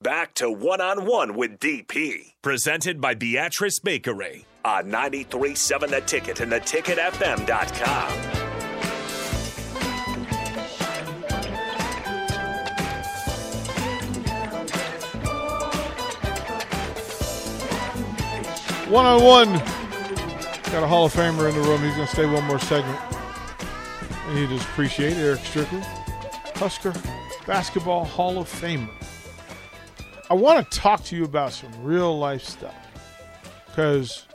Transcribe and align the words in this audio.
Back 0.00 0.34
to 0.34 0.48
one 0.48 0.80
on 0.80 1.06
one 1.06 1.34
with 1.34 1.58
DP. 1.58 2.34
Presented 2.40 3.00
by 3.00 3.14
Beatrice 3.14 3.80
Bakery 3.80 4.46
on 4.64 4.84
93.7 4.84 5.90
The 5.90 6.00
Ticket 6.02 6.38
and 6.38 6.52
theticketfm.com. 6.52 8.12
One 18.88 19.04
on 19.04 19.24
one. 19.24 19.52
Got 20.70 20.84
a 20.84 20.86
Hall 20.86 21.06
of 21.06 21.12
Famer 21.12 21.48
in 21.48 21.56
the 21.56 21.68
room. 21.68 21.82
He's 21.82 21.96
going 21.96 22.06
to 22.06 22.12
stay 22.14 22.24
one 22.24 22.44
more 22.44 22.60
segment. 22.60 23.00
And 24.28 24.38
he 24.38 24.46
just 24.46 24.64
appreciate 24.68 25.14
Erick 25.14 25.40
Strickland, 25.40 25.82
Husker 26.54 26.94
Basketball 27.48 28.04
Hall 28.04 28.38
of 28.38 28.48
Famer. 28.48 28.88
I 30.30 30.34
want 30.34 30.70
to 30.70 30.78
talk 30.78 31.04
to 31.04 31.16
you 31.16 31.24
about 31.24 31.52
some 31.52 31.70
real 31.82 32.18
life 32.18 32.44
stuff 32.44 32.74
because 33.66 34.26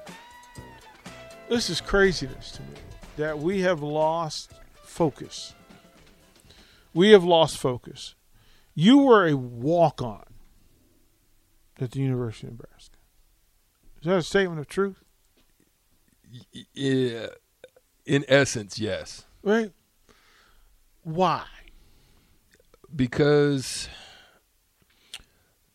this 1.50 1.70
is 1.70 1.82
craziness 1.82 2.52
to 2.54 2.64
me 2.64 2.78
that 3.18 3.38
we 3.38 3.62
have 3.62 3.84
lost 3.84 4.52
focus. 4.82 5.54
We 6.96 7.12
have 7.12 7.24
lost 7.24 7.60
focus. 7.60 8.16
You 8.74 9.00
were 9.00 9.28
a 9.28 9.38
walk 9.38 10.02
on 10.02 10.24
at 11.80 11.92
the 11.92 12.00
University 12.00 12.48
of 12.48 12.54
Nebraska. 12.54 12.98
Is 14.02 14.08
that 14.08 14.18
a 14.18 14.24
statement 14.24 14.60
of 14.60 14.68
truth? 14.68 15.04
Yeah, 16.74 17.28
in 18.06 18.26
essence, 18.28 18.80
yes. 18.80 19.26
Right? 19.44 19.72
Why? 21.04 21.46
Because 22.96 23.90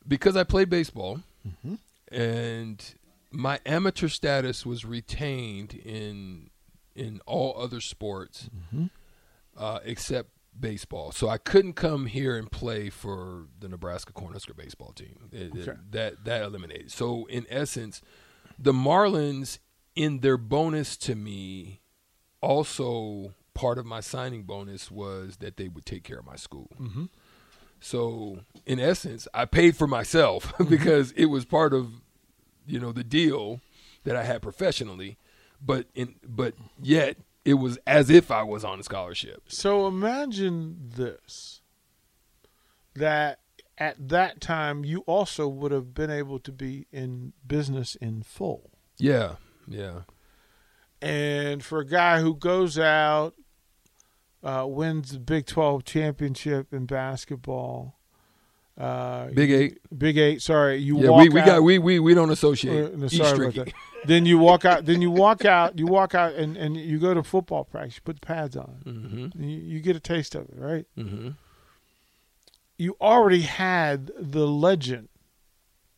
because 0.08 0.36
I 0.36 0.44
played 0.44 0.68
baseball, 0.70 1.20
Mm-hmm. 1.46 1.74
and 2.10 2.94
my 3.30 3.60
amateur 3.64 4.08
status 4.08 4.66
was 4.66 4.84
retained 4.84 5.74
in 5.74 6.50
in 6.94 7.20
all 7.26 7.54
other 7.56 7.80
sports 7.80 8.48
Mm-hmm. 8.74 8.86
uh, 9.56 9.78
except 9.84 10.30
baseball. 10.58 11.12
So 11.12 11.28
I 11.28 11.38
couldn't 11.38 11.74
come 11.74 12.06
here 12.06 12.36
and 12.36 12.50
play 12.50 12.90
for 12.90 13.46
the 13.60 13.68
Nebraska 13.68 14.12
Cornhusker 14.12 14.56
baseball 14.56 14.92
team. 14.92 15.28
It- 15.32 15.54
it- 15.54 15.92
that 15.92 16.24
that 16.24 16.42
eliminated. 16.42 16.90
So 16.90 17.26
in 17.26 17.46
essence, 17.48 18.02
the 18.58 18.72
Marlins 18.72 19.58
in 19.94 20.20
their 20.20 20.36
bonus 20.36 20.96
to 20.96 21.14
me 21.14 21.80
also 22.40 23.34
part 23.54 23.78
of 23.78 23.86
my 23.86 24.00
signing 24.00 24.42
bonus 24.44 24.90
was 24.90 25.36
that 25.38 25.56
they 25.56 25.68
would 25.68 25.84
take 25.86 26.04
care 26.04 26.18
of 26.18 26.26
my 26.26 26.36
school. 26.36 26.70
Mm-hmm. 26.80 27.04
So 27.80 28.40
in 28.66 28.80
essence, 28.80 29.28
I 29.32 29.44
paid 29.44 29.76
for 29.76 29.86
myself 29.86 30.52
mm-hmm. 30.54 30.64
because 30.64 31.12
it 31.12 31.26
was 31.26 31.44
part 31.44 31.72
of 31.72 31.92
you 32.66 32.78
know 32.78 32.92
the 32.92 33.04
deal 33.04 33.60
that 34.04 34.16
I 34.16 34.24
had 34.24 34.42
professionally, 34.42 35.16
but 35.64 35.86
in 35.94 36.16
but 36.26 36.54
yet 36.80 37.16
it 37.44 37.54
was 37.54 37.78
as 37.86 38.10
if 38.10 38.30
I 38.30 38.42
was 38.42 38.64
on 38.64 38.80
a 38.80 38.82
scholarship. 38.82 39.44
So 39.48 39.86
imagine 39.86 40.90
this 40.96 41.62
that 42.94 43.40
at 43.78 44.08
that 44.08 44.40
time 44.40 44.84
you 44.84 45.00
also 45.06 45.48
would 45.48 45.72
have 45.72 45.94
been 45.94 46.10
able 46.10 46.38
to 46.40 46.52
be 46.52 46.86
in 46.92 47.32
business 47.46 47.94
in 47.94 48.22
full. 48.22 48.70
Yeah, 48.98 49.36
yeah. 49.66 50.00
And 51.00 51.64
for 51.64 51.78
a 51.78 51.86
guy 51.86 52.20
who 52.20 52.34
goes 52.34 52.78
out, 52.78 53.34
uh, 54.42 54.64
wins 54.68 55.12
the 55.12 55.18
Big 55.18 55.46
12 55.46 55.84
championship 55.84 56.72
in 56.72 56.86
basketball, 56.86 57.98
uh, 58.78 59.26
Big 59.34 59.50
Eight. 59.50 59.78
Big 59.96 60.16
Eight, 60.16 60.40
sorry, 60.42 60.76
you 60.76 60.98
Yeah, 61.00 61.10
walk 61.10 61.22
we, 61.22 61.28
we 61.30 61.40
out, 61.40 61.46
got 61.46 61.62
we, 61.64 61.78
we 61.78 61.98
we 61.98 62.14
don't 62.14 62.30
associate. 62.30 62.94
Uh, 62.94 63.08
sorry 63.08 63.46
about 63.48 63.66
that. 63.66 63.74
Then 64.04 64.24
you 64.26 64.38
walk 64.38 64.64
out. 64.64 64.84
Then 64.84 65.02
you 65.02 65.10
walk 65.10 65.44
out. 65.44 65.76
You 65.78 65.86
walk 65.86 66.14
out, 66.14 66.34
and, 66.34 66.56
and 66.56 66.76
you 66.76 67.00
go 67.00 67.12
to 67.14 67.24
football 67.24 67.64
practice. 67.64 67.96
You 67.96 68.02
put 68.04 68.20
the 68.20 68.26
pads 68.26 68.56
on. 68.56 68.82
Mm-hmm. 68.84 69.42
You, 69.42 69.58
you 69.58 69.80
get 69.80 69.96
a 69.96 70.00
taste 70.00 70.36
of 70.36 70.42
it, 70.42 70.54
right? 70.56 70.86
Mm-hmm. 70.96 71.30
You 72.76 72.96
already 73.00 73.42
had 73.42 74.12
the 74.16 74.46
legend 74.46 75.08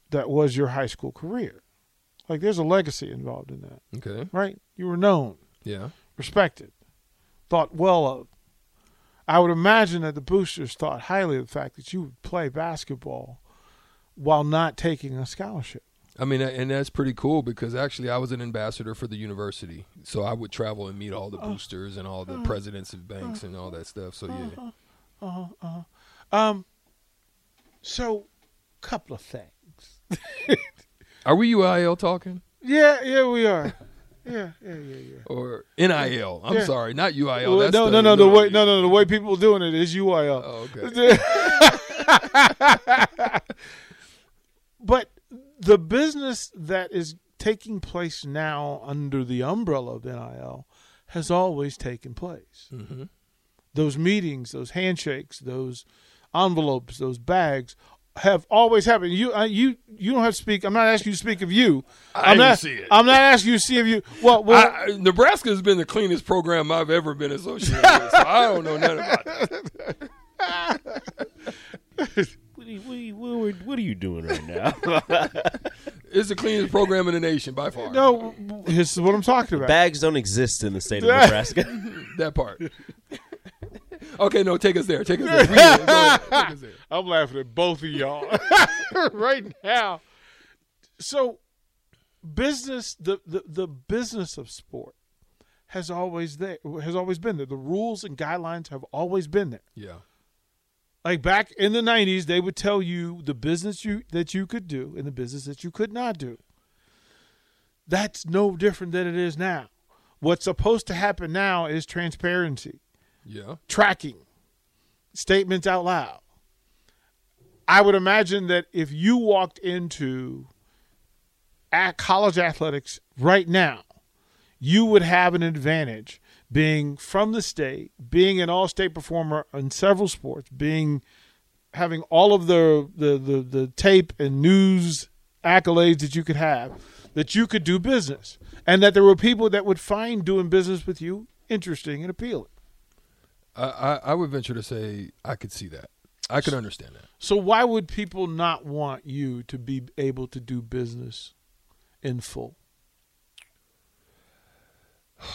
that 0.08 0.30
was 0.30 0.56
your 0.56 0.68
high 0.68 0.86
school 0.86 1.12
career. 1.12 1.62
Like 2.28 2.40
there's 2.40 2.58
a 2.58 2.64
legacy 2.64 3.10
involved 3.12 3.50
in 3.50 3.60
that, 3.60 3.82
Okay. 3.98 4.28
right? 4.32 4.58
You 4.76 4.86
were 4.86 4.96
known, 4.96 5.36
Yeah. 5.62 5.90
respected, 6.16 6.72
thought 7.50 7.74
well 7.74 8.06
of. 8.06 8.28
I 9.28 9.38
would 9.38 9.50
imagine 9.50 10.02
that 10.02 10.14
the 10.14 10.20
boosters 10.20 10.74
thought 10.74 11.02
highly 11.02 11.36
of 11.36 11.46
the 11.46 11.52
fact 11.52 11.76
that 11.76 11.92
you 11.92 12.02
would 12.02 12.22
play 12.22 12.48
basketball 12.48 13.40
while 14.14 14.42
not 14.42 14.76
taking 14.76 15.16
a 15.16 15.26
scholarship. 15.26 15.82
I 16.18 16.24
mean, 16.24 16.40
and 16.40 16.70
that's 16.70 16.90
pretty 16.90 17.14
cool 17.14 17.42
because 17.42 17.74
actually 17.74 18.10
I 18.10 18.18
was 18.18 18.32
an 18.32 18.42
ambassador 18.42 18.94
for 18.94 19.06
the 19.06 19.16
university, 19.16 19.86
so 20.02 20.22
I 20.22 20.32
would 20.32 20.50
travel 20.50 20.88
and 20.88 20.98
meet 20.98 21.12
all 21.12 21.30
the 21.30 21.38
boosters 21.38 21.96
and 21.96 22.06
all 22.06 22.24
the 22.24 22.40
presidents 22.40 22.92
of 22.92 23.06
banks 23.06 23.42
and 23.42 23.56
all 23.56 23.70
that 23.70 23.86
stuff. 23.86 24.14
So 24.14 24.26
yeah. 24.26 24.70
Uh-huh, 25.22 25.46
uh-huh. 25.62 25.82
Um, 26.36 26.64
so, 27.82 28.26
couple 28.80 29.14
of 29.14 29.22
things. 29.22 30.00
Are 31.26 31.34
we 31.34 31.52
UIL 31.52 31.98
talking 31.98 32.42
Yeah, 32.62 32.98
yeah, 33.02 33.26
we 33.26 33.46
are. 33.46 33.74
Yeah, 34.24 34.50
yeah, 34.62 34.74
yeah, 34.74 34.96
yeah. 34.96 35.18
or 35.26 35.64
NIL? 35.78 36.40
I'm 36.44 36.54
Yeah. 36.54 36.64
sorry, 36.64 36.92
not 36.94 37.12
UIL. 37.14 37.48
Well, 37.48 37.58
That's 37.58 37.72
no, 37.72 37.86
the 37.86 38.02
no, 38.02 38.14
no. 38.14 38.16
The 38.16 38.28
way, 38.28 38.48
no, 38.50 38.64
no, 38.66 38.82
the 38.82 38.88
way 38.88 39.04
people 39.04 39.34
are 39.34 39.40
doing 39.40 39.62
it 39.62 39.74
is 39.74 39.94
UIL. 39.94 40.42
Oh, 40.44 40.68
okay. 40.74 41.18
but 44.80 45.10
the 45.58 45.78
business 45.78 46.50
that 46.54 46.92
is 46.92 47.16
taking 47.38 47.80
place 47.80 48.24
now 48.24 48.80
under 48.84 49.24
the 49.24 49.42
umbrella 49.42 49.96
of 49.96 50.04
NIL 50.04 50.66
has 51.08 51.30
always 51.30 51.76
taken 51.76 52.14
place. 52.14 52.68
hmm 52.70 53.04
Those 53.74 53.96
meetings, 53.98 54.52
those 54.52 54.70
handshakes, 54.72 55.38
those 55.38 55.84
envelopes, 56.34 56.98
those 56.98 57.18
bags 57.18 57.74
have 58.16 58.46
always 58.50 58.84
happened. 58.84 59.12
You, 59.12 59.32
uh, 59.32 59.44
you, 59.44 59.76
you 59.96 60.12
don't 60.12 60.22
have 60.22 60.34
to 60.34 60.40
speak. 60.42 60.64
I'm 60.64 60.72
not 60.72 60.86
asking 60.88 61.10
you 61.10 61.14
to 61.14 61.18
speak 61.18 61.42
of 61.42 61.50
you. 61.52 61.84
I 62.14 62.32
am 62.32 62.38
didn't 62.38 62.58
see 62.58 62.74
it. 62.74 62.88
I'm 62.90 63.06
not 63.06 63.20
asking 63.20 63.52
you 63.52 63.58
to 63.58 63.64
see 63.64 63.78
if 63.78 63.86
you. 63.86 64.02
Well, 64.22 64.42
well, 64.44 64.66
I, 64.68 64.92
I- 64.92 64.96
Nebraska 64.98 65.48
has 65.50 65.62
been 65.62 65.78
the 65.78 65.84
cleanest 65.86 66.24
program 66.26 66.70
I've 66.72 66.90
ever 66.90 67.14
been 67.14 67.32
associated 67.32 67.82
with, 67.82 68.10
so 68.10 68.18
I 68.18 68.42
don't 68.52 68.64
know 68.64 68.76
nothing 68.76 68.98
about 68.98 69.24
that. 69.24 70.10
What 72.54 72.66
are, 72.66 72.70
you, 72.70 73.14
what, 73.16 73.28
are 73.28 73.48
you, 73.48 73.54
what 73.64 73.78
are 73.78 73.82
you 73.82 73.94
doing 73.94 74.26
right 74.26 74.46
now? 74.46 74.74
It's 76.12 76.28
the 76.28 76.34
cleanest 76.34 76.72
program 76.72 77.06
in 77.06 77.14
the 77.14 77.20
nation 77.20 77.54
by 77.54 77.70
far. 77.70 77.92
no, 77.92 78.34
this 78.64 78.92
is 78.92 79.00
what 79.00 79.14
I'm 79.14 79.22
talking 79.22 79.56
about. 79.58 79.68
Bags 79.68 80.00
don't 80.00 80.16
exist 80.16 80.64
in 80.64 80.72
the 80.72 80.80
state 80.80 81.04
of 81.04 81.08
Nebraska. 81.08 81.62
that 82.18 82.34
part. 82.34 82.60
Okay, 84.20 84.42
no, 84.42 84.56
take 84.56 84.76
us 84.76 84.86
there. 84.86 85.02
Take 85.04 85.20
us 85.20 85.26
there. 85.26 85.40
We 85.50 85.56
did. 85.56 85.86
Go 85.86 85.92
ahead. 85.92 86.20
Take 86.20 86.50
us 86.50 86.60
there. 86.60 86.72
I'm 86.90 87.06
laughing 87.06 87.38
at 87.38 87.54
both 87.54 87.82
of 87.82 87.88
y'all 87.88 88.26
right 89.12 89.52
now. 89.64 90.00
So, 90.98 91.38
business 92.34 92.94
the, 93.00 93.18
the 93.26 93.42
the 93.46 93.66
business 93.66 94.36
of 94.36 94.50
sport 94.50 94.94
has 95.68 95.90
always 95.90 96.36
there 96.36 96.58
has 96.82 96.94
always 96.94 97.18
been 97.18 97.36
there. 97.36 97.46
The 97.46 97.56
rules 97.56 98.04
and 98.04 98.16
guidelines 98.16 98.68
have 98.68 98.84
always 98.92 99.26
been 99.26 99.50
there. 99.50 99.60
Yeah. 99.74 100.00
Like 101.04 101.22
back 101.22 101.50
in 101.52 101.72
the 101.72 101.80
'90s, 101.80 102.26
they 102.26 102.40
would 102.40 102.56
tell 102.56 102.82
you 102.82 103.22
the 103.22 103.34
business 103.34 103.84
you 103.84 104.02
that 104.12 104.34
you 104.34 104.46
could 104.46 104.68
do 104.68 104.94
and 104.96 105.06
the 105.06 105.12
business 105.12 105.44
that 105.44 105.64
you 105.64 105.70
could 105.70 105.92
not 105.92 106.18
do. 106.18 106.38
That's 107.88 108.26
no 108.26 108.56
different 108.56 108.92
than 108.92 109.06
it 109.06 109.16
is 109.16 109.38
now. 109.38 109.68
What's 110.20 110.44
supposed 110.44 110.86
to 110.88 110.94
happen 110.94 111.32
now 111.32 111.64
is 111.66 111.86
transparency 111.86 112.80
Yeah. 113.32 113.56
tracking 113.68 114.16
statements 115.14 115.66
out 115.66 115.84
loud. 115.84 116.20
I 117.68 117.80
would 117.82 117.94
imagine 117.94 118.48
that 118.48 118.66
if 118.72 118.90
you 118.90 119.16
walked 119.16 119.58
into 119.58 120.48
at 121.70 121.96
college 121.96 122.38
athletics 122.38 122.98
right 123.16 123.48
now, 123.48 123.82
you 124.58 124.84
would 124.84 125.02
have 125.02 125.34
an 125.34 125.42
advantage 125.42 126.20
being 126.50 126.96
from 126.96 127.30
the 127.32 127.42
state, 127.42 127.92
being 128.10 128.40
an 128.40 128.50
all 128.50 128.66
state 128.66 128.92
performer 128.92 129.46
in 129.54 129.70
several 129.70 130.08
sports, 130.08 130.50
being 130.50 131.00
having 131.74 132.02
all 132.10 132.34
of 132.34 132.48
the, 132.48 132.90
the 132.96 133.16
the 133.16 133.40
the 133.42 133.66
tape 133.68 134.12
and 134.18 134.42
news 134.42 135.08
accolades 135.44 136.00
that 136.00 136.16
you 136.16 136.24
could 136.24 136.36
have, 136.36 136.72
that 137.14 137.36
you 137.36 137.46
could 137.46 137.62
do 137.62 137.78
business, 137.78 138.36
and 138.66 138.82
that 138.82 138.94
there 138.94 139.04
were 139.04 139.14
people 139.16 139.48
that 139.48 139.64
would 139.64 139.78
find 139.78 140.24
doing 140.24 140.48
business 140.48 140.86
with 140.86 141.00
you 141.00 141.28
interesting 141.48 142.02
and 142.02 142.10
appealing. 142.10 142.50
I, 143.66 144.00
I, 144.04 144.14
would 144.14 144.30
venture 144.30 144.54
to 144.54 144.62
say 144.62 145.10
I 145.24 145.36
could 145.36 145.52
see 145.52 145.68
that. 145.68 145.90
I 146.28 146.40
could 146.40 146.54
understand 146.54 146.94
that. 146.94 147.06
So 147.18 147.36
why 147.36 147.64
would 147.64 147.88
people 147.88 148.26
not 148.26 148.64
want 148.64 149.06
you 149.06 149.42
to 149.44 149.58
be 149.58 149.82
able 149.98 150.28
to 150.28 150.40
do 150.40 150.62
business 150.62 151.34
in 152.02 152.20
full? 152.20 152.56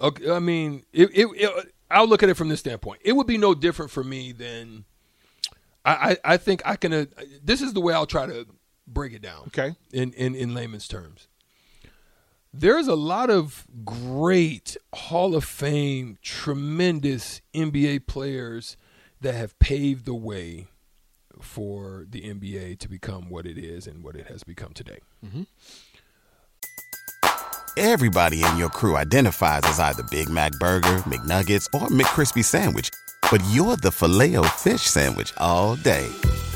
Okay, 0.00 0.28
I 0.28 0.40
mean, 0.40 0.82
it, 0.92 1.08
it, 1.14 1.28
it, 1.36 1.74
I'll 1.88 2.08
look 2.08 2.24
at 2.24 2.28
it 2.28 2.34
from 2.34 2.48
this 2.48 2.58
standpoint. 2.58 3.00
It 3.04 3.12
would 3.12 3.28
be 3.28 3.38
no 3.38 3.54
different 3.54 3.92
for 3.92 4.02
me 4.02 4.32
than 4.32 4.84
I, 5.84 5.92
I, 5.92 6.16
I 6.32 6.36
think 6.36 6.62
I 6.64 6.74
can. 6.74 6.92
Uh, 6.92 7.04
this 7.42 7.62
is 7.62 7.72
the 7.72 7.80
way 7.80 7.94
I'll 7.94 8.04
try 8.04 8.26
to 8.26 8.46
break 8.86 9.12
it 9.12 9.22
down. 9.22 9.44
Okay. 9.46 9.76
In 9.92 10.12
in 10.14 10.34
in 10.34 10.52
layman's 10.52 10.88
terms, 10.88 11.28
there's 12.56 12.86
a 12.86 12.94
lot 12.94 13.30
of 13.30 13.66
great 13.84 14.76
Hall 14.94 15.34
of 15.34 15.44
Fame, 15.44 16.18
tremendous 16.22 17.40
NBA 17.52 18.06
players 18.06 18.76
that 19.20 19.34
have 19.34 19.58
paved 19.58 20.04
the 20.04 20.14
way 20.14 20.68
for 21.40 22.06
the 22.08 22.22
NBA 22.22 22.78
to 22.78 22.88
become 22.88 23.28
what 23.28 23.44
it 23.44 23.58
is 23.58 23.86
and 23.86 24.04
what 24.04 24.14
it 24.14 24.28
has 24.28 24.44
become 24.44 24.72
today. 24.72 24.98
Mm-hmm. 25.24 25.42
Everybody 27.76 28.44
in 28.44 28.56
your 28.56 28.68
crew 28.68 28.96
identifies 28.96 29.62
as 29.64 29.80
either 29.80 30.04
Big 30.04 30.30
Mac 30.30 30.52
Burger, 30.60 30.98
McNuggets, 31.08 31.66
or 31.74 31.88
McCrispy 31.88 32.44
Sandwich. 32.44 32.90
But 33.32 33.42
you're 33.50 33.76
the 33.76 33.90
filet 33.90 34.36
fish 34.50 34.82
Sandwich 34.82 35.32
all 35.38 35.74
day. 35.74 36.06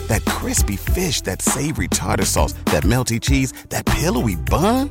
That 0.06 0.24
crispy 0.26 0.76
fish, 0.76 1.22
that 1.22 1.42
savory 1.42 1.88
tartar 1.88 2.24
sauce, 2.24 2.52
that 2.66 2.84
melty 2.84 3.20
cheese, 3.20 3.52
that 3.70 3.84
pillowy 3.84 4.36
bun. 4.36 4.90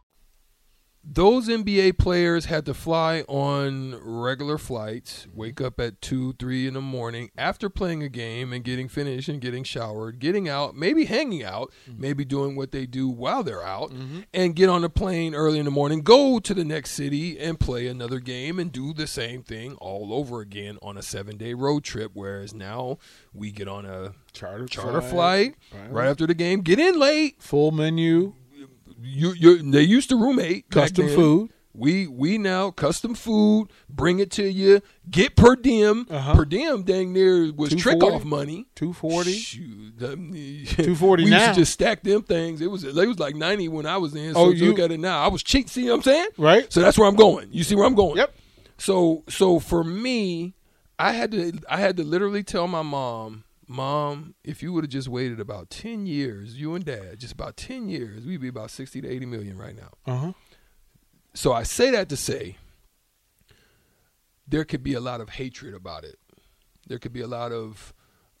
Those 1.03 1.49
NBA 1.49 1.97
players 1.97 2.45
had 2.45 2.65
to 2.67 2.73
fly 2.73 3.21
on 3.27 3.99
regular 4.03 4.57
flights, 4.57 5.27
wake 5.33 5.59
up 5.59 5.79
at 5.79 5.99
two, 5.99 6.33
three 6.33 6.67
in 6.67 6.75
the 6.75 6.81
morning 6.81 7.31
after 7.37 7.69
playing 7.69 8.03
a 8.03 8.09
game 8.09 8.53
and 8.53 8.63
getting 8.63 8.87
finished 8.87 9.27
and 9.27 9.41
getting 9.41 9.63
showered, 9.63 10.19
getting 10.19 10.47
out, 10.47 10.75
maybe 10.75 11.05
hanging 11.05 11.43
out, 11.43 11.71
mm-hmm. 11.89 12.01
maybe 12.01 12.23
doing 12.23 12.55
what 12.55 12.71
they 12.71 12.85
do 12.85 13.09
while 13.09 13.41
they're 13.41 13.65
out, 13.65 13.89
mm-hmm. 13.91 14.21
and 14.33 14.55
get 14.55 14.69
on 14.69 14.83
a 14.83 14.89
plane 14.89 15.33
early 15.33 15.57
in 15.57 15.65
the 15.65 15.71
morning, 15.71 16.01
go 16.01 16.39
to 16.39 16.53
the 16.53 16.63
next 16.65 16.91
city 16.91 17.39
and 17.39 17.59
play 17.59 17.87
another 17.87 18.19
game 18.19 18.59
and 18.59 18.71
do 18.71 18.93
the 18.93 19.07
same 19.07 19.41
thing 19.41 19.73
all 19.75 20.13
over 20.13 20.39
again 20.39 20.77
on 20.83 20.97
a 20.97 21.01
seven 21.01 21.35
day 21.35 21.53
road 21.55 21.83
trip. 21.83 22.11
Whereas 22.13 22.53
now 22.53 22.99
we 23.33 23.51
get 23.51 23.67
on 23.67 23.85
a 23.85 24.13
Charter 24.33 24.65
charter 24.65 25.01
flight. 25.01 25.55
flight 25.71 25.81
Right. 25.81 25.91
right 25.91 26.07
after 26.09 26.27
the 26.27 26.33
game, 26.33 26.61
get 26.61 26.79
in 26.79 26.99
late. 26.99 27.41
Full 27.41 27.71
menu, 27.71 28.33
You, 29.03 29.33
you, 29.33 29.71
they 29.71 29.81
used 29.83 30.09
to 30.09 30.15
roommate, 30.15 30.69
custom 30.69 31.07
food. 31.07 31.51
We 31.73 32.05
we 32.05 32.37
now 32.37 32.69
custom 32.71 33.15
food, 33.15 33.69
bring 33.89 34.19
it 34.19 34.29
to 34.31 34.43
you, 34.43 34.81
get 35.09 35.37
per 35.37 35.55
diem. 35.55 36.05
Uh-huh. 36.09 36.35
Per 36.35 36.43
diem 36.43 36.83
dang 36.83 37.13
near 37.13 37.53
was 37.53 37.73
trick 37.73 38.03
off 38.03 38.25
money. 38.25 38.67
240. 38.75 39.31
Shoot, 39.31 39.97
them- 39.97 40.33
240 40.65 41.23
We 41.23 41.29
now. 41.29 41.37
used 41.39 41.53
to 41.53 41.59
just 41.61 41.71
stack 41.71 42.03
them 42.03 42.23
things. 42.23 42.59
It 42.59 42.69
was 42.69 42.83
it 42.83 42.93
was 42.93 43.19
like 43.19 43.35
ninety 43.35 43.69
when 43.69 43.85
I 43.85 43.95
was 43.97 44.13
in. 44.15 44.33
So 44.33 44.39
Oh, 44.41 44.49
you 44.49 44.65
you- 44.65 44.69
look 44.71 44.79
at 44.79 44.91
it 44.91 44.99
now. 44.99 45.23
I 45.23 45.29
was 45.29 45.43
cheap. 45.43 45.69
See 45.69 45.85
what 45.87 45.95
I'm 45.95 46.01
saying? 46.03 46.27
Right. 46.37 46.71
So 46.73 46.81
that's 46.81 46.97
where 46.97 47.07
I'm 47.07 47.15
going. 47.15 47.47
You 47.53 47.63
see 47.63 47.75
where 47.75 47.85
I'm 47.85 47.95
going? 47.95 48.17
Yep. 48.17 48.35
So 48.77 49.23
so 49.29 49.59
for 49.59 49.81
me, 49.85 50.55
I 50.99 51.13
had 51.13 51.31
to 51.31 51.53
I 51.69 51.77
had 51.77 51.95
to 51.97 52.03
literally 52.03 52.43
tell 52.43 52.67
my 52.67 52.81
mom, 52.81 53.45
Mom, 53.71 54.35
if 54.43 54.61
you 54.61 54.73
would 54.73 54.83
have 54.83 54.91
just 54.91 55.07
waited 55.07 55.39
about 55.39 55.69
ten 55.69 56.05
years, 56.05 56.59
you 56.59 56.75
and 56.75 56.83
Dad, 56.83 57.19
just 57.19 57.33
about 57.33 57.55
ten 57.55 57.87
years, 57.87 58.25
we'd 58.25 58.41
be 58.41 58.49
about 58.49 58.69
sixty 58.69 58.99
to 59.01 59.07
eighty 59.07 59.25
million 59.25 59.57
right 59.57 59.75
now. 59.75 59.91
Uh 60.05 60.17
huh. 60.17 60.31
So 61.33 61.53
I 61.53 61.63
say 61.63 61.89
that 61.91 62.09
to 62.09 62.17
say 62.17 62.57
there 64.47 64.65
could 64.65 64.83
be 64.83 64.93
a 64.93 64.99
lot 64.99 65.21
of 65.21 65.29
hatred 65.29 65.73
about 65.73 66.03
it. 66.03 66.19
There 66.87 66.99
could 66.99 67.13
be 67.13 67.21
a 67.21 67.27
lot 67.27 67.51
of 67.51 67.93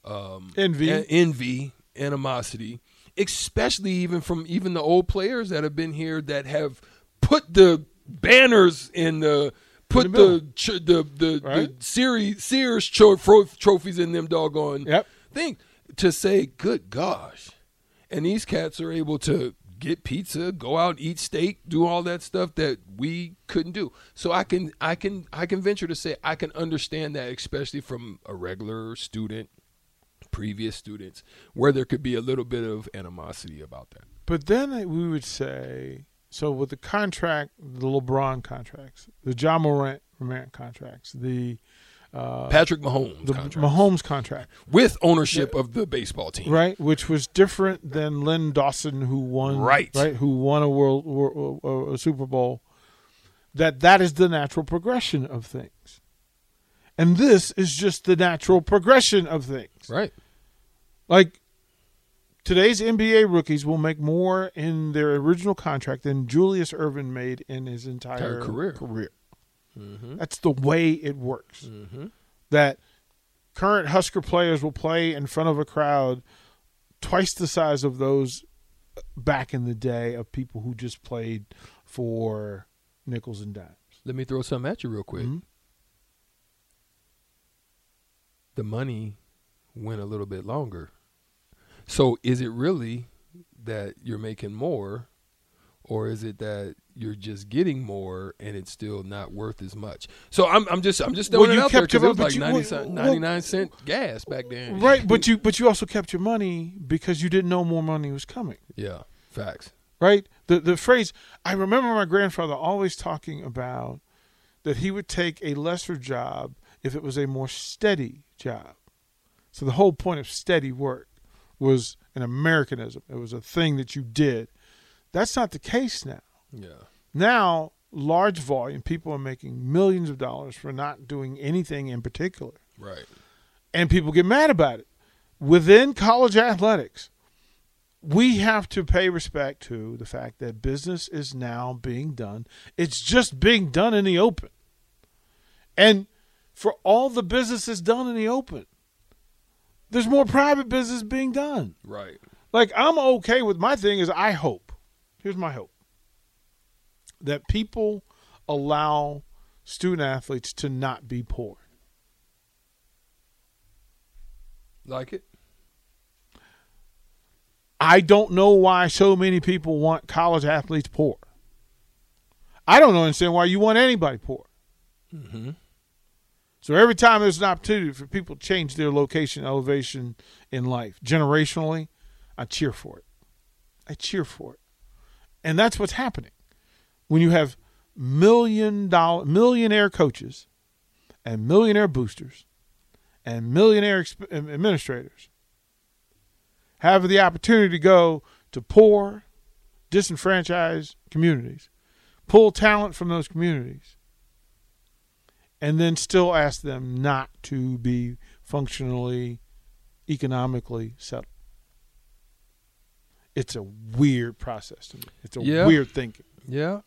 um, 0.03 0.51
Envy. 0.57 0.91
envy, 1.09 1.71
animosity, 1.95 2.81
especially 3.17 3.91
even 3.91 4.19
from 4.19 4.43
even 4.47 4.73
the 4.73 4.81
old 4.81 5.07
players 5.07 5.49
that 5.49 5.63
have 5.63 5.75
been 5.75 5.93
here 5.93 6.21
that 6.21 6.45
have 6.45 6.81
put 7.21 7.53
the 7.53 7.85
banners 8.07 8.89
in 8.93 9.21
the 9.21 9.53
put 9.87 10.07
In 10.07 10.11
the 10.11 10.43
the 10.55 10.79
the 10.79 11.03
the, 11.03 11.41
Right. 11.43 11.79
the 11.79 11.85
series 11.85 12.43
Sears 12.43 12.87
tro- 12.87 13.15
tro- 13.15 13.45
trophies 13.57 13.99
in 13.99 14.11
them 14.11 14.27
doggone 14.27 14.83
Yep. 14.85 15.07
Thing 15.31 15.57
to 15.95 16.11
say, 16.11 16.45
good 16.45 16.89
gosh. 16.89 17.51
And 18.09 18.25
these 18.25 18.45
cats 18.45 18.81
are 18.81 18.91
able 18.91 19.17
to 19.19 19.55
get 19.81 20.03
pizza, 20.03 20.51
go 20.51 20.77
out, 20.77 20.99
eat 20.99 21.19
steak, 21.19 21.59
do 21.67 21.85
all 21.85 22.03
that 22.03 22.21
stuff 22.21 22.55
that 22.55 22.77
we 22.95 23.35
couldn't 23.47 23.73
do. 23.73 23.91
So 24.13 24.31
I 24.31 24.45
can 24.45 24.71
I 24.79 24.95
can 24.95 25.25
I 25.33 25.45
can 25.45 25.61
venture 25.61 25.87
to 25.87 25.95
say 25.95 26.15
I 26.23 26.35
can 26.35 26.51
understand 26.53 27.15
that 27.15 27.29
especially 27.29 27.81
from 27.81 28.19
a 28.25 28.33
regular 28.33 28.95
student, 28.95 29.49
previous 30.29 30.75
students, 30.75 31.23
where 31.53 31.73
there 31.73 31.85
could 31.85 32.03
be 32.03 32.15
a 32.15 32.21
little 32.21 32.45
bit 32.45 32.63
of 32.63 32.87
animosity 32.93 33.61
about 33.61 33.89
that. 33.91 34.03
But 34.25 34.45
then 34.45 34.71
we 34.89 35.09
would 35.09 35.25
say, 35.25 36.05
so 36.29 36.51
with 36.51 36.69
the 36.69 36.77
contract, 36.77 37.51
the 37.59 37.87
LeBron 37.87 38.43
contracts, 38.43 39.09
the 39.23 39.35
Ja 39.37 39.57
Morant, 39.57 40.01
Morant 40.19 40.53
contracts, 40.53 41.11
the 41.11 41.57
uh, 42.13 42.47
Patrick 42.49 42.81
Mahomes 42.81 43.25
the 43.25 43.33
contract, 43.33 43.55
Mahomes 43.65 44.03
contract, 44.03 44.49
with 44.69 44.97
ownership 45.01 45.55
of 45.55 45.73
the 45.73 45.87
baseball 45.87 46.29
team. 46.31 46.51
right, 46.51 46.77
which 46.79 47.07
was 47.07 47.25
different 47.27 47.91
than 47.91 48.21
Len 48.21 48.51
Dawson, 48.51 49.03
who 49.03 49.19
won, 49.19 49.57
Right. 49.59 49.89
right, 49.95 50.15
who 50.17 50.37
won 50.37 50.61
a 50.63 50.69
world, 50.69 51.05
wor- 51.05 51.93
a 51.93 51.97
Super 51.97 52.25
Bowl. 52.25 52.61
That 53.53 53.79
that 53.81 54.01
is 54.01 54.13
the 54.13 54.29
natural 54.29 54.65
progression 54.65 55.25
of 55.25 55.45
things, 55.45 56.01
and 56.97 57.17
this 57.17 57.51
is 57.51 57.75
just 57.75 58.05
the 58.05 58.15
natural 58.15 58.61
progression 58.61 59.25
of 59.27 59.45
things. 59.45 59.89
Right. 59.89 60.13
Like 61.09 61.39
today's 62.43 62.81
NBA 62.81 63.25
rookies 63.31 63.65
will 63.65 63.77
make 63.77 63.99
more 63.99 64.51
in 64.55 64.93
their 64.93 65.15
original 65.15 65.53
contract 65.55 66.03
than 66.03 66.27
Julius 66.27 66.71
Erving 66.71 67.07
made 67.07 67.43
in 67.47 67.65
his 67.67 67.85
entire, 67.85 68.39
Entire 68.39 68.71
career. 68.73 69.09
That's 69.75 70.39
the 70.39 70.51
way 70.51 70.91
it 70.91 71.15
works. 71.15 71.69
That 72.49 72.79
current 73.53 73.89
Husker 73.89 74.21
players 74.21 74.61
will 74.63 74.71
play 74.71 75.13
in 75.13 75.27
front 75.27 75.49
of 75.49 75.59
a 75.59 75.65
crowd 75.65 76.21
twice 77.01 77.33
the 77.33 77.47
size 77.47 77.83
of 77.83 77.97
those 77.97 78.43
back 79.15 79.53
in 79.53 79.65
the 79.65 79.73
day 79.75 80.13
of 80.13 80.31
people 80.31 80.61
who 80.61 80.75
just 80.75 81.01
played 81.03 81.45
for 81.85 82.67
nickels 83.05 83.41
and 83.41 83.53
dimes. 83.53 83.75
Let 84.05 84.15
me 84.15 84.25
throw 84.25 84.41
something 84.41 84.69
at 84.71 84.83
you 84.83 84.89
real 84.89 85.03
quick. 85.03 85.25
Mhm. 85.25 85.41
The 88.55 88.63
money 88.63 89.17
went 89.73 90.01
a 90.01 90.05
little 90.05 90.25
bit 90.25 90.45
longer. 90.45 90.91
So 91.87 92.17
is 92.23 92.41
it 92.41 92.49
really 92.49 93.07
that 93.63 93.95
you're 94.03 94.17
making 94.17 94.53
more 94.53 95.07
or 95.83 96.07
is 96.07 96.23
it 96.23 96.37
that 96.39 96.75
you're 97.01 97.15
just 97.15 97.49
getting 97.49 97.83
more 97.83 98.35
and 98.39 98.55
it's 98.55 98.71
still 98.71 99.03
not 99.03 99.33
worth 99.33 99.61
as 99.61 99.75
much? 99.75 100.07
So 100.29 100.47
I'm 100.47 100.67
I'm 100.69 100.81
just 100.81 101.01
I'm 101.01 101.13
just 101.15 101.31
Well, 101.31 101.43
throwing 101.43 101.57
you 101.57 101.61
it 101.61 101.65
out 101.65 101.71
there 101.71 101.81
because 101.81 102.03
it 102.03 102.07
was 102.07 102.19
like 102.19 102.33
you- 102.33 102.39
90 102.39 102.75
well, 102.75 102.89
99 102.89 103.41
cent 103.41 103.71
gas 103.85 104.23
back 104.25 104.45
then. 104.49 104.79
Right, 104.79 105.07
but 105.07 105.27
you 105.27 105.37
but 105.37 105.59
you 105.59 105.67
also 105.67 105.85
kept 105.85 106.13
your 106.13 106.21
money 106.21 106.75
because 106.85 107.21
you 107.23 107.29
didn't 107.29 107.49
know 107.49 107.63
more 107.63 107.83
money 107.83 108.11
was 108.11 108.25
coming. 108.25 108.57
Yeah, 108.75 109.03
facts. 109.29 109.73
right? 109.99 110.27
The 110.47 110.59
the 110.59 110.77
phrase 110.77 111.11
I 111.43 111.53
remember 111.53 111.89
my 111.93 112.05
grandfather 112.05 112.53
always 112.53 112.95
talking 112.95 113.43
about 113.43 113.99
that 114.63 114.77
he 114.77 114.91
would 114.91 115.07
take 115.07 115.39
a 115.41 115.55
lesser 115.55 115.95
job 115.97 116.55
if 116.83 116.93
it 116.95 117.01
was 117.03 117.17
a 117.17 117.25
more 117.27 117.47
steady 117.47 118.23
job. 118.37 118.75
So 119.51 119.65
the 119.65 119.73
whole 119.73 119.91
point 119.93 120.19
of 120.19 120.29
steady 120.29 120.71
work 120.71 121.07
was 121.59 121.97
an 122.15 122.21
Americanism. 122.21 123.03
It 123.09 123.15
was 123.15 123.33
a 123.33 123.41
thing 123.41 123.75
that 123.77 123.95
you 123.95 124.01
did. 124.03 124.49
That's 125.11 125.35
not 125.35 125.51
the 125.51 125.59
case 125.59 126.05
now. 126.05 126.21
Yeah. 126.51 126.85
Now, 127.13 127.71
large 127.91 128.39
volume 128.39 128.81
people 128.81 129.11
are 129.11 129.17
making 129.19 129.71
millions 129.71 130.09
of 130.09 130.17
dollars 130.17 130.55
for 130.55 130.71
not 130.71 131.07
doing 131.07 131.37
anything 131.39 131.87
in 131.87 132.01
particular 132.01 132.53
Right. 132.77 133.05
and 133.73 133.89
people 133.89 134.11
get 134.11 134.25
mad 134.25 134.49
about 134.49 134.79
it. 134.79 134.87
Within 135.39 135.93
college 135.93 136.37
athletics, 136.37 137.09
we 138.01 138.37
have 138.37 138.69
to 138.69 138.83
pay 138.85 139.09
respect 139.09 139.61
to 139.63 139.97
the 139.97 140.05
fact 140.05 140.39
that 140.39 140.61
business 140.61 141.07
is 141.09 141.33
now 141.35 141.73
being 141.73 142.13
done. 142.13 142.47
It's 142.77 143.01
just 143.01 143.39
being 143.39 143.69
done 143.71 143.93
in 143.93 144.05
the 144.05 144.17
open. 144.17 144.49
And 145.77 146.07
for 146.53 146.75
all 146.83 147.09
the 147.09 147.23
business 147.23 147.67
is 147.67 147.81
done 147.81 148.07
in 148.07 148.15
the 148.15 148.27
open, 148.27 148.65
there's 149.89 150.07
more 150.07 150.25
private 150.25 150.69
business 150.69 151.03
being 151.03 151.31
done. 151.31 151.75
Right. 151.83 152.17
Like 152.53 152.71
I'm 152.75 152.97
okay 152.97 153.41
with 153.41 153.57
my 153.57 153.75
thing 153.75 153.99
is 153.99 154.09
I 154.09 154.31
hope. 154.31 154.71
Here's 155.21 155.37
my 155.37 155.51
hope. 155.51 155.71
That 157.21 157.47
people 157.47 158.03
allow 158.47 159.23
student 159.63 160.01
athletes 160.01 160.53
to 160.53 160.69
not 160.69 161.07
be 161.07 161.23
poor. 161.23 161.57
Like 164.85 165.13
it? 165.13 165.23
I 167.79 168.01
don't 168.01 168.31
know 168.31 168.51
why 168.51 168.87
so 168.87 169.15
many 169.15 169.39
people 169.39 169.79
want 169.79 170.07
college 170.07 170.45
athletes 170.45 170.87
poor. 170.87 171.17
I 172.67 172.79
don't 172.79 172.95
understand 172.95 173.33
why 173.33 173.45
you 173.45 173.59
want 173.59 173.77
anybody 173.77 174.17
poor. 174.17 174.45
Mm-hmm. 175.13 175.51
So 176.61 176.75
every 176.75 176.93
time 176.93 177.21
there's 177.21 177.39
an 177.39 177.45
opportunity 177.45 177.91
for 177.91 178.05
people 178.05 178.35
to 178.35 178.47
change 178.47 178.75
their 178.75 178.91
location, 178.91 179.43
elevation 179.43 180.15
in 180.51 180.65
life, 180.65 180.99
generationally, 181.03 181.87
I 182.37 182.45
cheer 182.45 182.71
for 182.71 182.99
it. 182.99 183.05
I 183.87 183.95
cheer 183.95 184.23
for 184.23 184.53
it. 184.53 184.59
And 185.43 185.57
that's 185.57 185.79
what's 185.79 185.93
happening. 185.93 186.31
When 187.11 187.21
you 187.21 187.31
have 187.31 187.57
million 187.93 188.87
dollar 188.87 189.25
millionaire 189.25 189.89
coaches 189.89 190.47
and 191.25 191.45
millionaire 191.45 191.89
boosters 191.89 192.45
and 193.25 193.53
millionaire 193.53 194.01
exp- 194.01 194.31
administrators 194.31 195.27
have 196.77 197.09
the 197.09 197.19
opportunity 197.19 197.67
to 197.67 197.79
go 197.79 198.23
to 198.53 198.61
poor, 198.61 199.25
disenfranchised 199.89 200.95
communities, 201.09 201.69
pull 202.27 202.49
talent 202.49 202.95
from 202.95 203.09
those 203.09 203.27
communities, 203.27 203.97
and 205.59 205.81
then 205.81 205.97
still 205.97 206.33
ask 206.33 206.61
them 206.61 206.95
not 207.01 207.29
to 207.43 207.77
be 207.77 208.15
functionally, 208.41 209.41
economically 210.09 210.93
settled. 210.97 211.25
It's 213.35 213.57
a 213.57 213.63
weird 213.63 214.37
process 214.37 214.87
to 214.87 214.97
me. 214.97 215.03
It's 215.23 215.35
a 215.35 215.41
Yeah. 215.41 215.65
weird 215.65 215.89
thinking. 215.91 216.25
Yeah, 216.47 216.81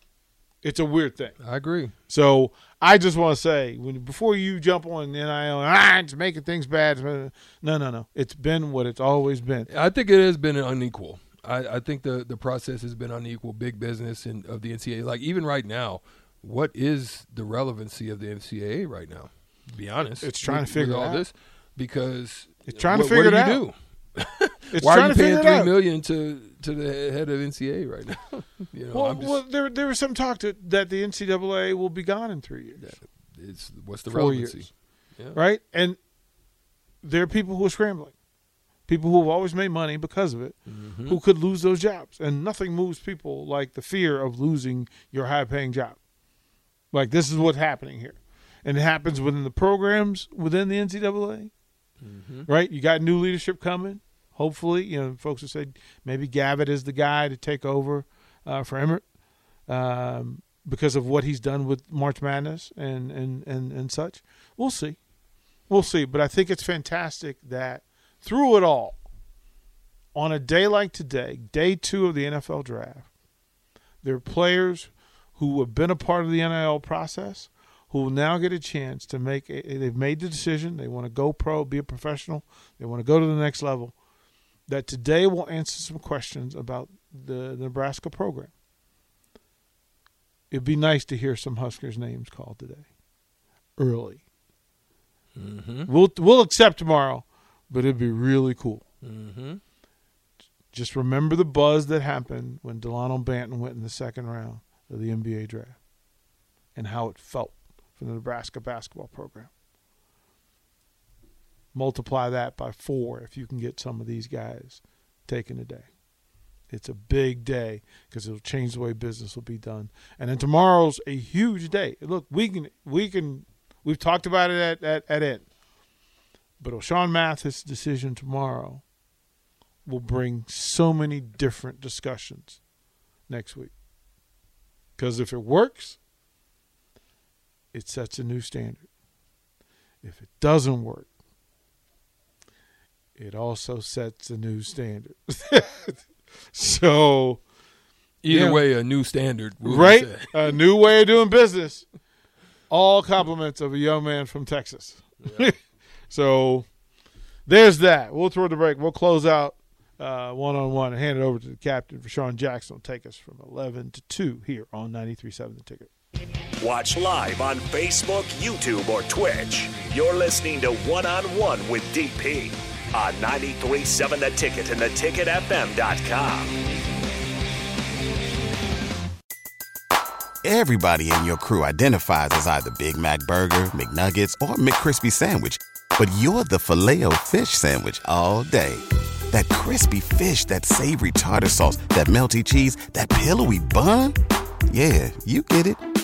It's 0.64 0.80
a 0.80 0.84
weird 0.84 1.16
thing. 1.16 1.30
I 1.46 1.56
agree. 1.56 1.90
So 2.08 2.50
I 2.80 2.98
just 2.98 3.16
want 3.16 3.36
to 3.36 3.40
say, 3.40 3.76
when 3.76 4.00
before 4.00 4.34
you 4.34 4.58
jump 4.58 4.86
on 4.86 5.12
NIL, 5.12 5.28
ah, 5.28 5.98
it's 5.98 6.14
making 6.14 6.42
things 6.42 6.66
bad. 6.66 6.98
No, 7.04 7.30
no, 7.62 7.90
no. 7.90 8.06
It's 8.14 8.34
been 8.34 8.72
what 8.72 8.86
it's 8.86 8.98
always 9.00 9.40
been. 9.40 9.68
I 9.76 9.90
think 9.90 10.10
it 10.10 10.18
has 10.20 10.36
been 10.38 10.56
unequal. 10.56 11.20
I, 11.44 11.76
I 11.76 11.80
think 11.80 12.02
the, 12.02 12.24
the 12.26 12.38
process 12.38 12.80
has 12.80 12.94
been 12.94 13.10
unequal. 13.10 13.52
Big 13.52 13.78
business 13.78 14.24
and 14.24 14.46
of 14.46 14.62
the 14.62 14.72
NCAA, 14.72 15.04
like 15.04 15.20
even 15.20 15.44
right 15.44 15.66
now, 15.66 16.00
what 16.40 16.70
is 16.74 17.26
the 17.32 17.44
relevancy 17.44 18.08
of 18.08 18.18
the 18.20 18.26
NCAA 18.28 18.88
right 18.88 19.08
now? 19.10 19.28
To 19.68 19.74
be 19.76 19.88
honest, 19.90 20.22
It's 20.22 20.38
trying 20.38 20.64
to 20.64 20.72
figure 20.72 20.94
all 20.96 21.04
out. 21.04 21.12
this 21.14 21.32
because 21.76 22.48
It's 22.66 22.80
trying 22.80 22.98
to 22.98 23.04
what, 23.04 23.08
figure 23.10 23.24
what 23.24 23.30
do 23.30 23.36
it 23.36 23.54
you 23.54 23.64
out. 23.66 23.74
do? 23.74 23.74
It's 24.72 24.84
Why 24.84 24.94
trying 24.96 25.04
are 25.04 25.08
you 25.08 25.14
to 25.14 25.20
paying 25.42 25.42
three 25.42 25.70
million 25.72 26.00
to 26.02 26.40
to 26.64 26.74
the 26.74 27.12
head 27.12 27.28
of 27.30 27.38
NCAA 27.40 27.90
right 27.90 28.06
now? 28.06 28.42
you 28.72 28.86
know, 28.86 28.92
Well, 28.94 29.06
I'm 29.06 29.16
just, 29.20 29.28
well, 29.30 29.42
there 29.48 29.70
there 29.70 29.86
was 29.86 29.98
some 29.98 30.14
talk 30.14 30.38
to, 30.38 30.54
that 30.68 30.90
the 30.90 31.02
NCAA 31.02 31.74
will 31.74 31.90
be 31.90 32.02
gone 32.02 32.30
in 32.30 32.40
three 32.40 32.64
years, 32.66 32.82
it's 33.38 33.72
what's 33.84 34.02
the 34.02 34.10
four 34.10 34.20
relevancy? 34.20 34.66
Yeah. 35.18 35.26
right? 35.34 35.60
And 35.72 35.96
there 37.02 37.22
are 37.22 37.26
people 37.26 37.56
who 37.56 37.66
are 37.66 37.70
scrambling, 37.70 38.12
people 38.86 39.10
who 39.10 39.20
have 39.20 39.28
always 39.28 39.54
made 39.54 39.68
money 39.68 39.96
because 39.96 40.34
of 40.34 40.42
it, 40.42 40.54
Mm-hmm. 40.68 41.08
who 41.08 41.20
could 41.20 41.38
lose 41.38 41.62
those 41.62 41.80
jobs, 41.80 42.18
and 42.20 42.42
nothing 42.44 42.72
moves 42.72 42.98
people 42.98 43.46
like 43.46 43.74
the 43.74 43.82
fear 43.82 44.20
of 44.20 44.40
losing 44.40 44.88
your 45.10 45.26
high-paying 45.26 45.72
job. 45.72 45.96
Like 46.92 47.10
this 47.10 47.30
is 47.30 47.36
what's 47.36 47.58
happening 47.58 48.00
here, 48.00 48.14
and 48.64 48.76
it 48.78 48.80
happens 48.82 49.20
within 49.20 49.44
the 49.44 49.50
programs 49.50 50.28
within 50.34 50.68
the 50.68 50.76
NCAA. 50.76 51.50
Mm-hmm. 52.04 52.42
Right? 52.46 52.70
You 52.70 52.80
got 52.80 53.00
new 53.02 53.18
leadership 53.18 53.60
coming. 53.60 54.00
Hopefully, 54.34 54.84
you 54.84 55.00
know, 55.00 55.16
folks 55.18 55.42
have 55.42 55.50
said 55.50 55.78
maybe 56.04 56.26
Gavitt 56.26 56.68
is 56.68 56.84
the 56.84 56.92
guy 56.92 57.28
to 57.28 57.36
take 57.36 57.64
over 57.64 58.04
uh, 58.46 58.62
for 58.62 58.78
Emmert 58.78 59.04
um, 59.68 60.42
because 60.68 60.96
of 60.96 61.06
what 61.06 61.24
he's 61.24 61.40
done 61.40 61.66
with 61.66 61.90
March 61.90 62.20
Madness 62.20 62.72
and, 62.76 63.10
and, 63.10 63.46
and, 63.46 63.72
and 63.72 63.92
such. 63.92 64.22
We'll 64.56 64.70
see. 64.70 64.96
We'll 65.68 65.82
see. 65.82 66.04
But 66.04 66.20
I 66.20 66.28
think 66.28 66.50
it's 66.50 66.62
fantastic 66.62 67.36
that 67.42 67.84
through 68.20 68.56
it 68.56 68.62
all, 68.62 68.98
on 70.16 70.32
a 70.32 70.38
day 70.38 70.66
like 70.66 70.92
today, 70.92 71.40
day 71.52 71.74
two 71.76 72.06
of 72.06 72.14
the 72.14 72.24
NFL 72.24 72.64
draft, 72.64 73.10
there 74.02 74.14
are 74.14 74.20
players 74.20 74.90
who 75.34 75.60
have 75.60 75.74
been 75.74 75.90
a 75.90 75.96
part 75.96 76.24
of 76.24 76.30
the 76.30 76.38
NIL 76.38 76.80
process 76.80 77.48
who 77.90 78.02
will 78.02 78.10
now 78.10 78.38
get 78.38 78.52
a 78.52 78.58
chance 78.58 79.06
to 79.06 79.18
make 79.18 79.48
a, 79.48 79.62
they've 79.62 79.96
made 79.96 80.20
the 80.20 80.28
decision 80.28 80.76
they 80.76 80.88
want 80.88 81.06
to 81.06 81.10
go 81.10 81.32
pro 81.32 81.64
be 81.64 81.78
a 81.78 81.82
professional 81.82 82.44
they 82.78 82.84
want 82.84 83.00
to 83.00 83.04
go 83.04 83.18
to 83.18 83.26
the 83.26 83.34
next 83.34 83.62
level 83.62 83.94
that 84.68 84.86
today 84.86 85.26
will 85.26 85.48
answer 85.48 85.78
some 85.80 85.98
questions 85.98 86.54
about 86.54 86.88
the, 87.12 87.56
nebraska 87.58 88.10
program 88.10 88.48
it'd 90.50 90.64
be 90.64 90.76
nice 90.76 91.04
to 91.04 91.16
hear 91.16 91.36
some 91.36 91.56
huskers 91.56 91.96
names 91.98 92.28
called 92.28 92.58
today 92.58 92.86
early 93.78 94.20
Mm-hmm. 95.38 95.92
we'll 95.92 96.12
we'll 96.18 96.40
accept 96.42 96.78
tomorrow 96.78 97.24
but 97.68 97.80
it'd 97.80 97.98
be 97.98 98.10
really 98.10 98.54
cool 98.54 98.86
Mm-hmm. 99.04 99.54
just 100.72 100.94
remember 100.96 101.34
the 101.36 101.44
buzz 101.44 101.88
that 101.88 102.00
happened 102.02 102.60
when 102.62 102.78
Delano 102.80 103.18
Banton 103.18 103.58
went 103.58 103.74
in 103.74 103.82
the 103.82 103.88
second 103.90 104.26
round 104.28 104.60
of 104.90 105.00
the 105.00 105.10
NBA 105.10 105.48
draft 105.48 105.80
and 106.76 106.86
how 106.86 107.08
it 107.08 107.18
felt 107.18 107.52
for 107.96 108.04
the 108.04 108.12
Nebraska 108.12 108.60
basketball 108.60 109.08
program. 109.08 109.48
Multiply 111.74 112.30
that 112.30 112.56
by 112.56 112.70
four 112.72 113.20
if 113.20 113.36
you 113.36 113.46
can 113.46 113.58
get 113.58 113.80
some 113.80 114.00
of 114.00 114.06
these 114.06 114.28
guys 114.28 114.80
taken 115.26 115.56
today. 115.56 115.84
It's 116.70 116.88
a 116.88 116.94
big 116.94 117.44
day 117.44 117.82
because 118.08 118.26
it'll 118.26 118.38
change 118.40 118.74
the 118.74 118.80
way 118.80 118.92
business 118.92 119.34
will 119.34 119.42
be 119.42 119.58
done. 119.58 119.90
And 120.18 120.30
then 120.30 120.38
tomorrow's 120.38 120.98
a 121.06 121.16
huge 121.16 121.68
day. 121.68 121.96
Look, 122.00 122.26
we 122.30 122.48
can 122.48 122.68
we 122.84 123.08
can 123.08 123.46
we've 123.84 123.98
talked 123.98 124.26
about 124.26 124.50
it 124.50 124.60
at 124.60 124.84
at, 124.84 125.04
at 125.08 125.22
end. 125.22 125.42
But 126.60 126.72
O'Shawn 126.72 127.12
Mathis' 127.12 127.62
decision 127.62 128.14
tomorrow 128.14 128.82
will 129.86 130.00
bring 130.00 130.44
so 130.48 130.92
many 130.92 131.20
different 131.20 131.80
discussions 131.80 132.60
next 133.28 133.56
week. 133.56 133.72
Because 134.96 135.20
if 135.20 135.32
it 135.32 135.38
works, 135.38 135.98
it 137.72 137.88
sets 137.88 138.18
a 138.18 138.24
new 138.24 138.40
standard. 138.40 138.88
If 140.02 140.22
it 140.22 140.28
doesn't 140.40 140.84
work, 140.84 141.08
it 143.16 143.34
also 143.34 143.78
sets 143.80 144.30
a 144.30 144.36
new 144.36 144.60
standard. 144.62 145.14
so, 146.52 147.40
Either 148.22 148.46
Yeah. 148.46 148.52
way, 148.52 148.72
a 148.72 148.82
new 148.82 149.04
standard. 149.04 149.54
right? 149.60 150.06
A 150.32 150.50
new 150.50 150.76
way 150.76 151.02
of 151.02 151.06
doing 151.08 151.28
business. 151.28 151.84
All 152.70 153.02
compliments 153.02 153.60
of 153.60 153.74
a 153.74 153.78
young 153.78 154.04
man 154.04 154.24
from 154.26 154.44
Texas. 154.46 155.00
so 156.08 156.64
there's 157.46 157.78
that. 157.78 158.14
We'll 158.14 158.30
throw 158.30 158.48
the 158.48 158.56
break. 158.56 158.78
We'll 158.78 158.92
close 158.92 159.26
out 159.26 159.54
one 159.98 160.56
on 160.56 160.72
one 160.72 160.92
and 160.94 161.00
hand 161.02 161.18
it 161.18 161.22
over 161.22 161.38
to 161.38 161.48
the 161.48 161.56
captain 161.56 162.00
for 162.00 162.08
Sean 162.08 162.36
Jackson. 162.36 162.76
will 162.76 162.80
take 162.80 163.04
us 163.06 163.16
from 163.16 163.38
11 163.46 163.90
to 163.92 164.02
2 164.08 164.42
here 164.46 164.66
on 164.72 164.90
93.7 164.90 165.56
The 165.58 165.62
Ticket. 165.62 165.90
Watch 166.62 166.96
live 166.96 167.40
on 167.42 167.56
Facebook, 167.58 168.22
YouTube, 168.40 168.88
or 168.88 169.02
Twitch. 169.02 169.68
You're 169.92 170.14
listening 170.14 170.60
to 170.62 170.72
One 170.72 171.04
on 171.04 171.24
One 171.36 171.60
with 171.68 171.82
DP 171.94 172.50
on 172.94 173.12
93.7 173.14 174.20
The 174.20 174.30
Ticket 174.30 174.70
and 174.70 174.80
theticketfm.com. 174.80 176.64
Everybody 180.46 181.10
in 181.10 181.24
your 181.24 181.38
crew 181.38 181.64
identifies 181.64 182.28
as 182.32 182.46
either 182.46 182.70
Big 182.72 182.98
Mac 182.98 183.20
Burger, 183.20 183.70
McNuggets, 183.72 184.34
or 184.42 184.56
McCrispy 184.56 185.10
Sandwich. 185.10 185.56
But 185.98 186.10
you're 186.18 186.44
the 186.44 186.58
filet 186.58 187.02
fish 187.24 187.48
Sandwich 187.48 188.00
all 188.04 188.42
day. 188.42 188.78
That 189.30 189.48
crispy 189.48 190.00
fish, 190.00 190.44
that 190.46 190.66
savory 190.66 191.12
tartar 191.12 191.48
sauce, 191.48 191.76
that 191.90 192.08
melty 192.08 192.44
cheese, 192.44 192.76
that 192.92 193.08
pillowy 193.08 193.58
bun. 193.58 194.12
Yeah, 194.70 195.10
you 195.24 195.42
get 195.42 195.66
it. 195.66 196.03